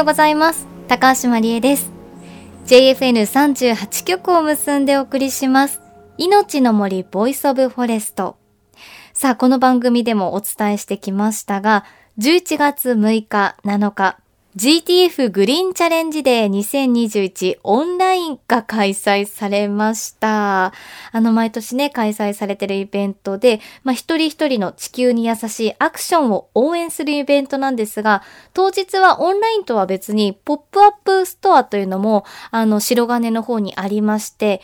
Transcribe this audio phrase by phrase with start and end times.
[0.00, 0.66] ようございます。
[0.88, 1.92] 高橋まりえです。
[2.64, 5.82] JFN38 局を結んでお送りします。
[6.16, 8.38] 命の森 Voice of Forest。
[9.12, 11.84] さあこの番組でもお伝えしてきましたが
[12.18, 14.18] 11月6日7日
[14.56, 20.72] GTF グリーンチャレンジデー2021オンラインが開催されました。
[21.12, 34.62] あの、毎年ね、開催されてるイベントで、まあ、一人一人の地球に優しいアクションを応援するイベントなんですが、当日はオンラインとは別に、ポップアップストアというのも、あの、白金の方にありまして、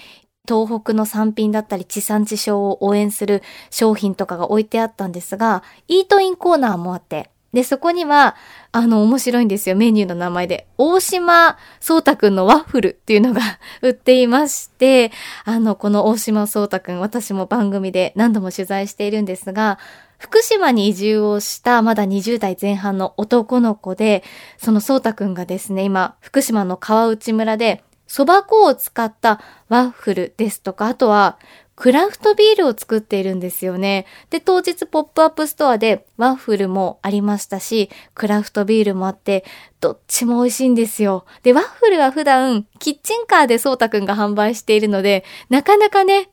[0.48, 8.36] 東北の産品だったり地産地消を応援する商品とかが置いてあったんですが、イートインコーナーもあって、で、そこには、
[8.72, 9.76] あの、面白いんですよ。
[9.76, 10.66] メニューの名前で。
[10.76, 13.40] 大島聡太くんのワッフルっていうのが
[13.82, 15.12] 売っていまして、
[15.44, 19.78] あの、この大島聡太くん、私も番組で何度も取材しているんですが、
[20.18, 24.24] 福島に移住をしたまだ20代前半の男の子で、
[24.58, 31.38] その聡太くんがですね、今、福島の川内村で、蕎麦粉を使ったワッフルですとか、あとは
[31.76, 34.06] クラフトビールを作っているんですよね。
[34.30, 39.44] で、当日ポップアップストアでワッフルもありましたし、クラフトビールもあって、
[39.80, 41.26] どっちも美味しいんですよ。
[41.42, 46.30] で、ワッフルは普段キッチンカーでそうたくんが販売しているので、なかなかね、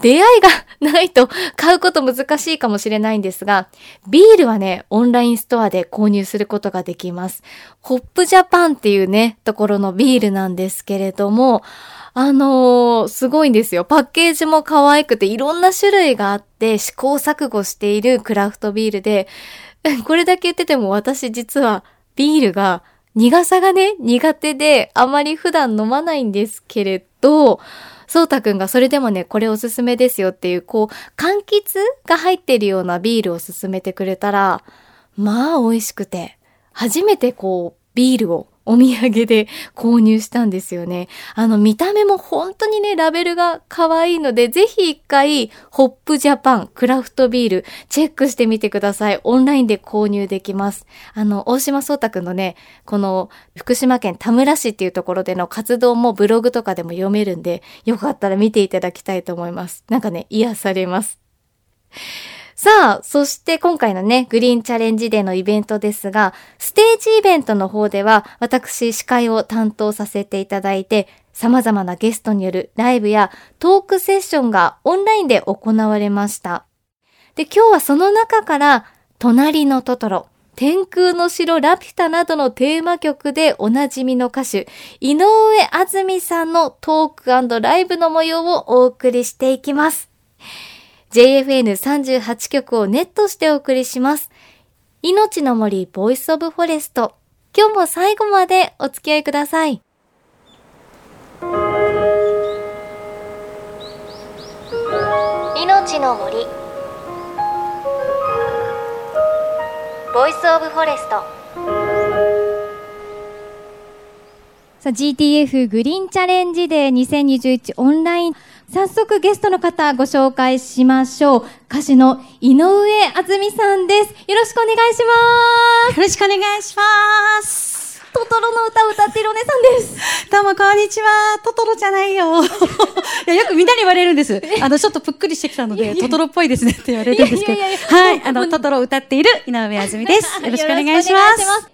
[0.00, 0.48] 出会いが
[0.80, 3.68] ないと買うこと難しいかもしれないんですが、
[4.08, 7.42] ビールはね、オンラインストアで購入することができます。
[7.80, 11.62] ホップジャパンっていうね、ところのビールなんですけれども、
[12.14, 13.84] あのー、すごいんですよ。
[13.84, 19.28] パッケージも可愛くていろんな種類があって試行錯誤しているクラフトビールで、
[20.06, 21.84] これだけ言ってても私実は
[22.16, 22.82] ビールが
[23.14, 27.60] 苦さがね、苦手であまり普段飲まないんですけれど、
[28.06, 34.62] そうたくんがそれでもね、これおすすめですよっていう、こう、柑橘が入ってるようなビールを勧めてくれたら、
[35.16, 36.38] まあ美味しくて、
[36.72, 41.08] 初めてこう、ビールをお土産で購入したんですよね。
[41.34, 49.20] あの見た目も本当にね、ラベルが可愛いので、ぜひ一回、ホップジャパンクラフトビールチェックしてみてください。
[49.24, 50.86] オンラインで購入できます。
[51.14, 52.54] あの、大島聡太くんのね、
[52.84, 59.84] この福島県田村市っていうところでの活動もブログとかでも読めるんで、よかったら見ていただきたいと思います。
[59.88, 61.18] なんかね、癒されます。
[62.62, 76.66] さあ、そして今回のね、グリーンチャレンジデーのイベントですが、ステージイベントの方では、私司会を担当させていただいて、様々なゲストによるライブやトークセッションがオンラインで行われました。
[77.34, 78.84] で、今日はその中から、
[79.18, 84.68] 隣のトトロ、天空の城ラピュタなどのテーマ曲でおなじみの歌手、
[85.00, 85.24] 井上
[85.70, 90.10] あずみさんのトークライブの模様をお送りしていきます。
[91.12, 94.30] JFN38 局をネットしてお送りします。
[95.02, 97.16] 命の森 Voice of Forest。
[97.56, 99.82] 今日も最後までお付き合いください。
[105.56, 106.46] 命の森
[110.14, 111.39] Voice of Forest
[114.80, 118.32] さあ GTF グリーンチャレンジデー2021オンライン
[118.72, 121.44] 早速ゲストの方ご紹介しましょう。
[121.70, 122.64] 歌手の井上
[123.14, 124.08] あずみさんです。
[124.26, 126.00] よろしくお願いします。
[126.00, 126.82] よろしくお願いしま
[127.42, 128.00] す。
[128.14, 130.30] トトロの歌を歌っているお姉さんです。
[130.30, 131.08] どうもこんにちは。
[131.44, 132.40] トトロじゃないよ。
[132.42, 132.48] い
[133.26, 134.42] やよくみんなに言われるんです。
[134.62, 137.60] あの、ちょっとぷっくりしてきたので、トトロっぽいですねって言われるんですけど。
[137.60, 140.42] はい、あの、トトロを歌っている井上あずみです。
[140.42, 141.70] よろしくお願いします。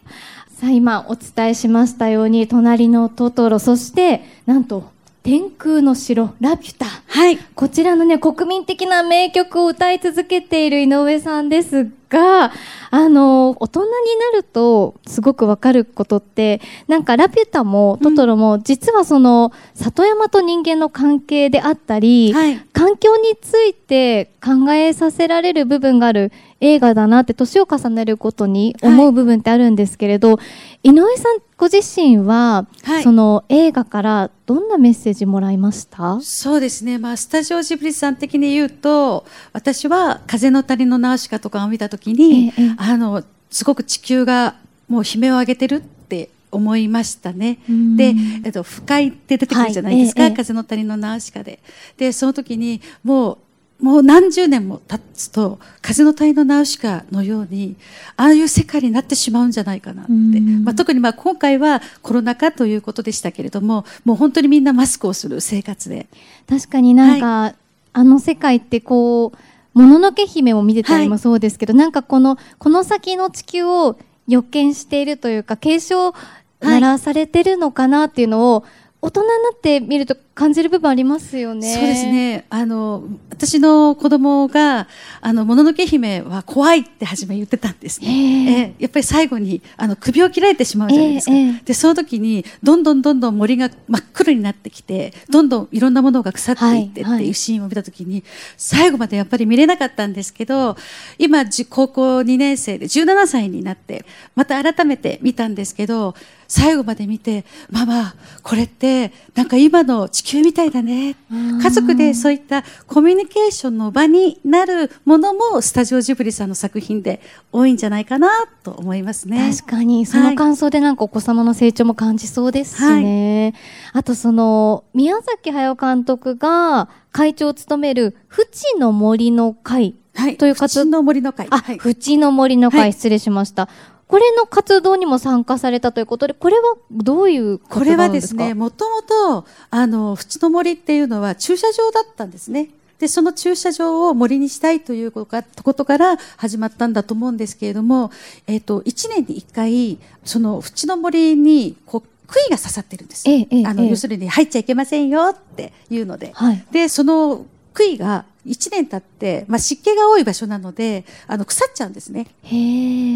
[0.59, 4.91] さあ、今お伝えしましたように、隣のトトロ、そして、なんと、
[5.23, 12.53] 天空の城ラピュタ、はい、こちらのね国民的な名曲を歌い続けている井上さんですが
[12.91, 13.89] あの大人に
[14.33, 30.43] なるとすごくわかることってなんかラピュタもトトロも、実はその里山と人間の関係であったり、はい、環境について考えさせられる部分がある映画だなって年を重ねることに思う部分ってあるんですけれど、は
[30.83, 36.21] い、井上さんご自身は、はい、その映画からどんなメッセージもらいました？
[36.21, 39.25] そうですね、まあ、スタジオジブリさん的に言うと
[39.55, 44.57] 私は「風の谷のナウシカ」とかを見た時に、ええ、あのすごく地球が
[44.89, 47.59] もう悲鳴を上げてるって思いましたね。
[47.97, 48.15] で、
[48.45, 51.61] えっと、不快って出てくるじゃないですか、はいえ、風の谷のナウシカで。
[51.97, 53.39] で、その時にもう
[53.81, 57.77] もう何十年も経つと風の谷のナウシカのように
[58.17, 66.07] ああいう世界になってしまうんじゃないかなって、まあ、特にまあ今回はコロナ禍ということでしたけれどももう本当にみんなマスクをする生活で。
[66.49, 67.55] 確かになんか、はい、
[67.93, 69.39] あの世界ってこう
[69.77, 76.15] もののけ姫を見てたりもそうですけど、はい、なんかこの、この先の地球を予見しているというか、継承
[76.61, 81.75] 鳴らされてるのかなっていうのを、はい大人になってみると感じる部分ありますよね。
[81.75, 82.45] そうですね。
[82.51, 84.89] あの、私の子供が、
[85.21, 88.09] あの、もののけ姫は怖いって初め言ってたんですね。
[88.09, 91.33] えー、やっぱり最後に、あの、首を切られてしまうじゃないですか。
[91.33, 98.25] えー、で、その時に、どんどんどんどん森が真っ黒になってきて、どんどんいろんなものが腐っていってっていうシーンを見た時に、
[98.57, 100.77] 最後までやっぱり見れなかったんですけど、
[101.19, 104.05] 今、高校2年生で17歳になって、
[104.35, 106.15] また改めて見たんですけど、
[106.49, 111.17] 最後まで見て、ママ、これってなんか今の地球みたいだね。
[111.31, 117.21] 家族でそういったコミュニケーションの場になるものもスタジオジブリさんの作品で
[117.53, 118.29] 多いんじゃないかな
[118.63, 119.51] と思いますね。
[119.57, 123.55] 確かに、その感想でなんかお子様の成長も感じそうですしね。
[123.93, 129.95] はい、あとその、宮崎駿監督が会長を務める、ふちの森の会
[130.39, 130.81] という活動。
[130.83, 131.47] はい、の森の会。
[131.51, 133.69] あ、はい、の森の会、失礼しました。
[134.09, 142.71] これの活動にも参加されたということで、これはどういうこれはですね、もともと、あの、淵の森っていうのは駐車場だったんですね。
[142.99, 148.11] で、その駐車場を森にしたいということから始まったんだと思うんですけれども、
[148.47, 153.29] えっ、ー、と、1年に1回、その淵の森に、こう、杭が刺さってるんです。
[153.29, 156.31] ええ、あの、え、要するに入っちゃいけませんよっていうので。
[156.35, 157.45] はい、で、その
[157.77, 162.27] 杭が1年経って、まあ、湿気が多い場所なので、あの、腐っちゃうんですね。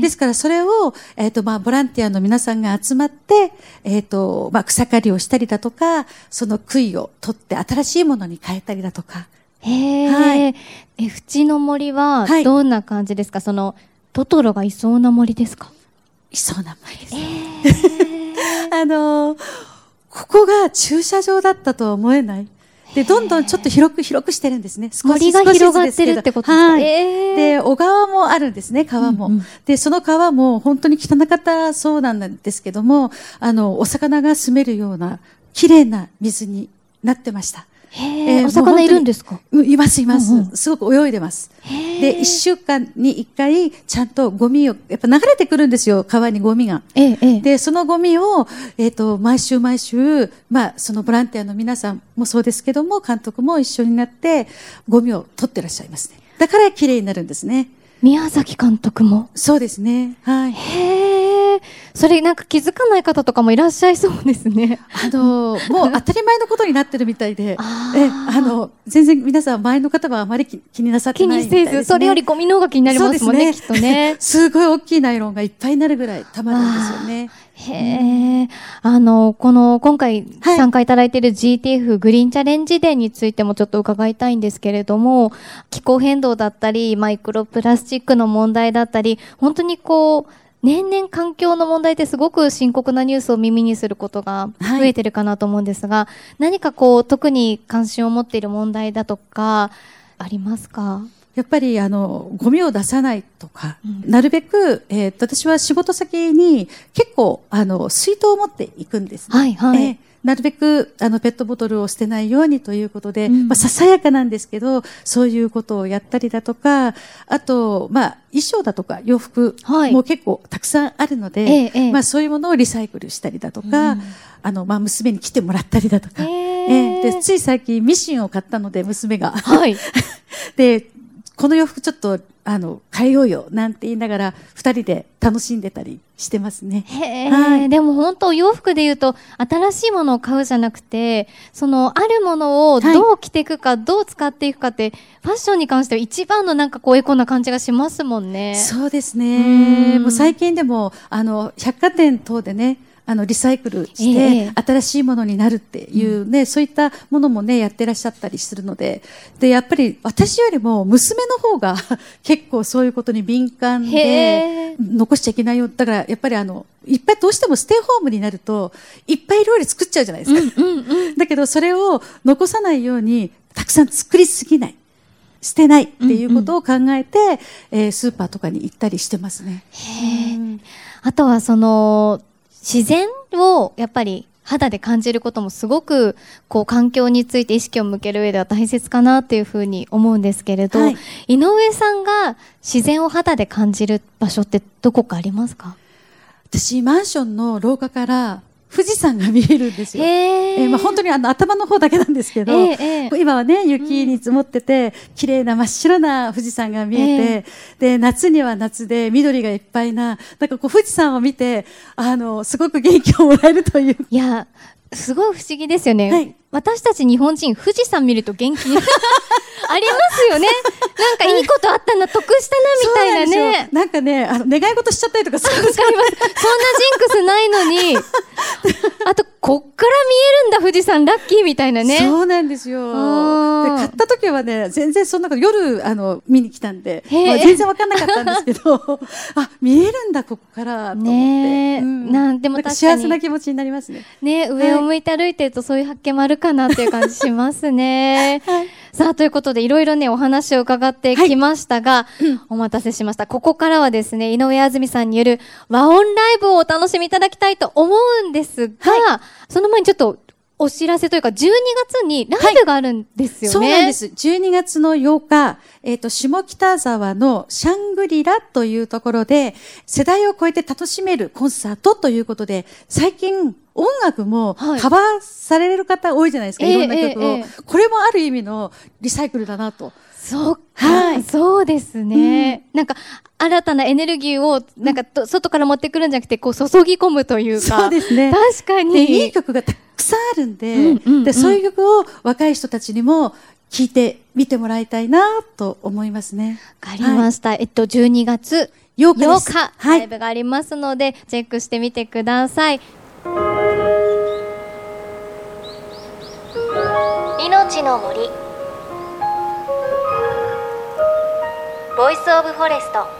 [0.00, 3.52] ですから、それを、えっ、ー、と、まあ、ボランティアの皆さんが集まって、
[3.84, 9.28] えっ、ー、と、まあ、草刈りをしたりだとか、その杭を取って新しいものに変えたりだとか。
[9.60, 10.08] へえ。
[10.08, 10.40] はい。
[10.48, 10.54] え、
[10.98, 13.74] 縁の森は、どんな感じですか、はい、その、
[14.12, 15.70] トトロがいそうな森ですか？
[16.32, 17.14] いそうな森です。
[18.74, 19.36] あの、
[20.10, 22.48] ここが駐車場だったとは思えない。
[22.94, 24.90] で、どんどんちょっと広く広くしてるんですね。
[24.92, 29.26] 少しが広がってるってことですか、はい、で、小川もあるんですね、川も。
[29.26, 35.20] うんうん、で、その川も本当に汚かったそうなんですけども、あの、お魚が住めるような
[35.52, 36.68] 綺麗な水に
[37.02, 37.66] なってました。
[37.92, 39.40] えー、お魚いるんですか？
[39.52, 40.56] います、います、うんうん。
[40.56, 41.50] すごく泳いでます。
[42.00, 46.82] で、一週間に一回、ちゃんとゴミを、やっぱ流れてくるんですよ、川にゴミが。
[46.94, 48.46] ええ、で、そのゴミを、
[48.78, 54.46] えっ、ー、と、毎週毎週、まあ、そのボランティアの皆さんもそうですけども、監督も一緒になって、
[54.88, 56.20] ゴミを取ってらっしゃいますね。
[56.38, 57.68] だから綺麗になるんですね。
[58.02, 59.28] 宮崎監督も？
[59.34, 60.16] そうですね。
[60.22, 60.52] はい。
[60.52, 61.19] へえ。
[61.94, 64.78] それなんか気づかない方とかもいらっしゃいそうですね。
[64.92, 74.16] あの、もう 当たり前のことになってるみたいで、あえ、あの、全然皆さん前の方はあまり気になさってないみたいです、ね、気にせず、それよりゴミの方が気になりますもんね、ねきっとね。
[74.18, 77.30] すごい大きいナイロンがいっぱいになるぐらい溜まるんですよね。
[77.60, 78.48] へえ。
[78.82, 85.32] あの、この、今回参加いただいている GTF グリーンチャレンジデーについてもちょっと伺いたいんですけれども、
[85.70, 99.70] 気候変動だったり、マイクロプラスチックの問題だったり、本当にこう、年々環境の問題ってすごく深刻なニュースを耳にすることが増えてるかなと思うんですが、はい、何かこう、特に関心を持っている問題だとか、
[100.18, 101.02] ありますか？
[101.34, 116.94] やっぱりあのゴミを出さないとか、うん、なるべく、えー、私は仕事先に結構あの水筒を持っていくんです、ね、はいはい、えーなるべくあのペットボトルを捨てないようにということで、うん、まあ、ささやかなんですけど、そういうことをやったりだとか、
[117.26, 124.02] あと、まあ、衣装だとか洋服も結構たくさんあるので、はい、まあ、そういうものをリサイクルしたりだとか、うん、
[124.42, 129.30] あの、まあ、娘に来てもらったりだとか、えー、でつい最近ミシンを買ったので、娘が。
[129.30, 129.74] はい、
[130.56, 130.86] で、
[131.40, 136.84] この洋服ちょっとあの変えようよなんて言いながら二人で楽しんでたりしてますね。
[136.86, 144.92] へはい、でも本当洋服で言うと新しいものを買うじゃなくてそのあるものをどう着ていくか、はい、どう使っていくかって
[145.22, 148.54] ファッションに関しては一番のなんかこうエコな感じがしますもんね。
[148.54, 149.98] そうですね。
[149.98, 152.76] もう最近でもあの百貨店等でね
[153.10, 159.02] あのリサイクルして、新しいものになるっていうね、そういったものもね、やってらっしゃったりするので、
[159.40, 161.74] で、やっぱり私よりも娘の方が
[162.22, 165.66] 結構そういうことに敏感で、残しちゃいけないよ。
[165.66, 168.72] だから、やっぱりあの、いっぱいどうしてもステイホームになると、
[169.08, 170.62] いっぱい料理作っちゃうじゃないですか。
[170.62, 174.74] うんうんうん、だけど、それを残さないように、たくさん作りすぎない。
[175.42, 177.38] 捨てないっていうことを考えて、うんうん、
[177.72, 179.64] えー、スーパーとかに行ったりしてますね。
[179.72, 180.60] へ
[181.02, 182.20] あとはその
[182.60, 186.16] 自然をやっぱり肌で感じることもすごく
[186.48, 190.96] こう環境について意識を向ける上では大切かなっていうふうに思うんですけれど、はい、
[191.28, 195.76] 井上さんが自然を肌で感じる場所ってどこかありますか？
[196.46, 200.04] 私マンションの廊下から富士山が見えるんですよ。
[200.04, 207.46] えー、まあ、本当にあの頭の方だけなんですけど、えー、今はね雪に積もってて、うん、綺麗な真っ白な富士山が見えて、
[207.78, 213.96] で夏には夏で緑がいっぱいななんかこう富士山を見てあのすごく元気をもらえるという。
[214.08, 214.46] いや
[214.92, 216.10] すごい不思議ですよね。
[216.10, 218.60] はい、私たち日本人、富士山見ると元気？
[219.68, 220.48] ありますよね。
[220.98, 223.68] なんかいいことあったな、得したな、みたいなね。
[223.72, 225.86] なんかね、あの、願い事しちゃったりとかするんですよ。
[225.86, 227.96] そんなジンクスないのに、
[229.06, 231.96] あと、こっから見えるんだ、富士山、ラッキーみたいなね。
[231.96, 232.92] そうなんですよ。
[233.64, 238.74] で、買った時はね、全然そんな夜、あの、見に来たんで、まあ、全然わかんなかったんですけど、
[239.36, 241.10] あ、見えるんだ、ここから、と思って。
[241.10, 244.04] ねうん、なんでも幸せな気持ちになりますね。
[244.20, 248.42] ね、上を向いて歩いてるとそういう発見もあるかなっていう感じしますね。
[248.44, 253.26] はい、さあ、ということで、いろいろね、お話を伺ってきましたが、はい、お待たせしました。
[253.26, 257.94] ここからはですね、井上あずみさんによる和音ライブをお楽しみいただきたいと思
[258.24, 260.18] うんですが、はい、その前にちょっと
[260.62, 261.50] お知らせというか、12
[261.88, 263.72] 月にライブがあるんですよね。
[263.72, 264.04] はい、そうなんです。
[264.28, 269.54] 12月の8日、えっ、ー、と、下北沢のシャングリラというところで、
[269.86, 279.94] 世代を超えて楽しめるコンサートということで、最近、音楽もカバーされる方多いじゃないですか、はい、いろんな曲を、えーえー、これもある意味のリサイクルだなと。
[280.14, 282.94] そうはい、そうですね、うん、なんか
[283.42, 288.32] 新たなエネルギーをなんか、うん、外から持ってくるんじゃなくてこう注ぎ込むというかそうですね。
[288.32, 289.24] 確かに。
[289.24, 293.34] いい曲がたくさんあるんでうんうんうん、でそういう曲を若い人たちにも
[293.70, 296.60] 聴いてみてもらいたいなと思いますね。
[296.82, 297.50] わかりました。
[297.50, 302.80] はい、えっと、12月8日 ,8 日ライブがありますので、チェックしてみてください。
[307.46, 308.18] 命の森。
[311.96, 313.19] Voice of Forest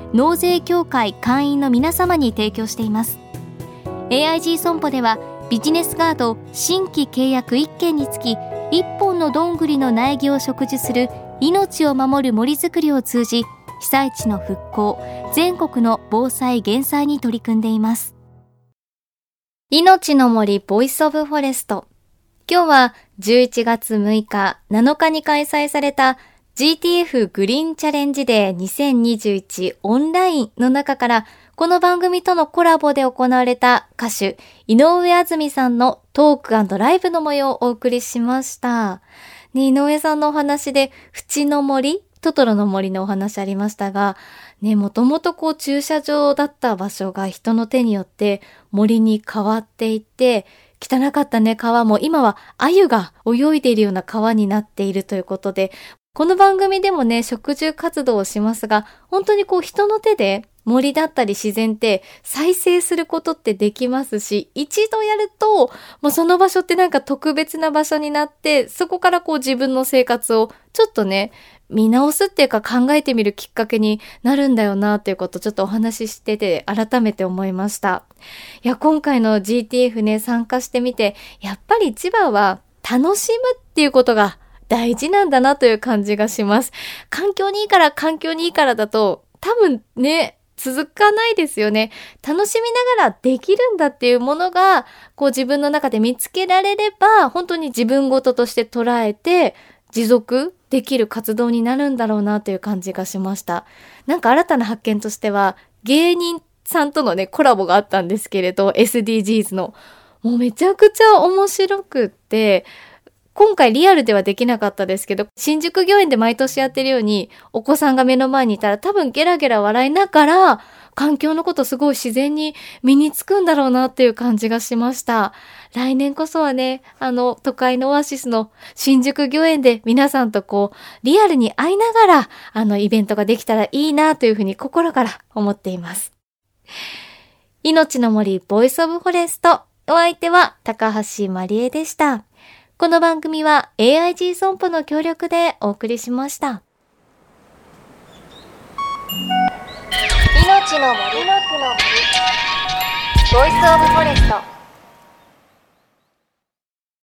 [0.13, 3.19] 納税協会会員の皆様に提供しています。
[4.09, 5.17] AIG 損保では
[5.49, 8.35] ビジネスガード新規契約1件につき
[8.71, 13.43] 1本のどんぐりの苗木を植樹する命を守る森づくりを通じ
[13.81, 15.01] 被災地の復興
[15.33, 18.15] 全国の防災減災に取り組んでいます。
[19.69, 21.87] 命の森 Voice of Forest。
[22.49, 26.17] 今日は11月6日7日に開催された
[26.53, 39.01] GTF グリーンチャレンジデー2021オンラインの中からこの番組とのコラボで行われた歌手井上あずみさんのトークライブの模様をお送りしました。
[39.53, 44.17] ね、井上さんのお話で、縁の森トトロの森のお話ありましたが、
[44.61, 48.41] ね、もともとこう駐車場だった場所が人の手によって
[48.71, 50.45] 森に変わっていて、
[50.81, 55.71] 汚かったね、川も今は鮎が泳いでいるような川になっているということで、
[56.13, 71.31] この番組でもね、植樹活動をしますが、本当にこう人の手で森だったり自然って再生することってできますし、一度やると、もうその場所ってなんか特別な場所になって、そこからこう自分の生活をちょっとね、
[71.69, 78.03] 見直すっていうか考えてみるきっかけになるんだよなっていうことをちょっとお話ししてて改めて思いました。
[78.63, 84.37] いや、今回の GTF ね、参加してみて、やっぱり一番は楽しむっていうことが
[84.71, 86.71] 大事なんだなという感じがします。
[87.09, 91.91] 環境にいいから環境にいいからだと、多分ね、続かないですよね。
[92.25, 92.61] 楽しみ
[92.97, 94.85] ながらできるんだっていうものが、
[95.15, 99.55] こう自分の中で見つけられれば、本当に自分ごととして捉えて、
[99.91, 103.65] 持続できる活動になるんだろうなという感じがしました。
[104.07, 109.73] なんか新たな発見としては、芸人さんとのね、コラボがあったんですけれど、SDGs の。
[110.23, 112.63] もうめちゃくちゃ面白くって、
[113.33, 120.59] 今回リアルではできなかったですけど、新宿御苑で毎年やってるように、お子さんが目の前にいたら多分ゲラゲラ笑いながら、
[120.95, 125.33] 環境のことすごい自然に身につくんだろうなっていう感じがしました。
[125.73, 136.11] 来年こそはね、あの、都会のオアシスの新宿御苑で皆さんとこう、リアルに会いながら、あの、イベントができたらいいなというふうに心から思っています。
[137.63, 139.61] 命の森 Voice of Forest。
[139.87, 142.25] お相手は高橋まりえでした。
[142.81, 146.63] この番組は AIG 損保の協力でお送りしました。
[150.43, 151.19] 命の森。
[151.19, 151.83] の木の森。
[153.33, 154.60] ボイスオブフォレスト。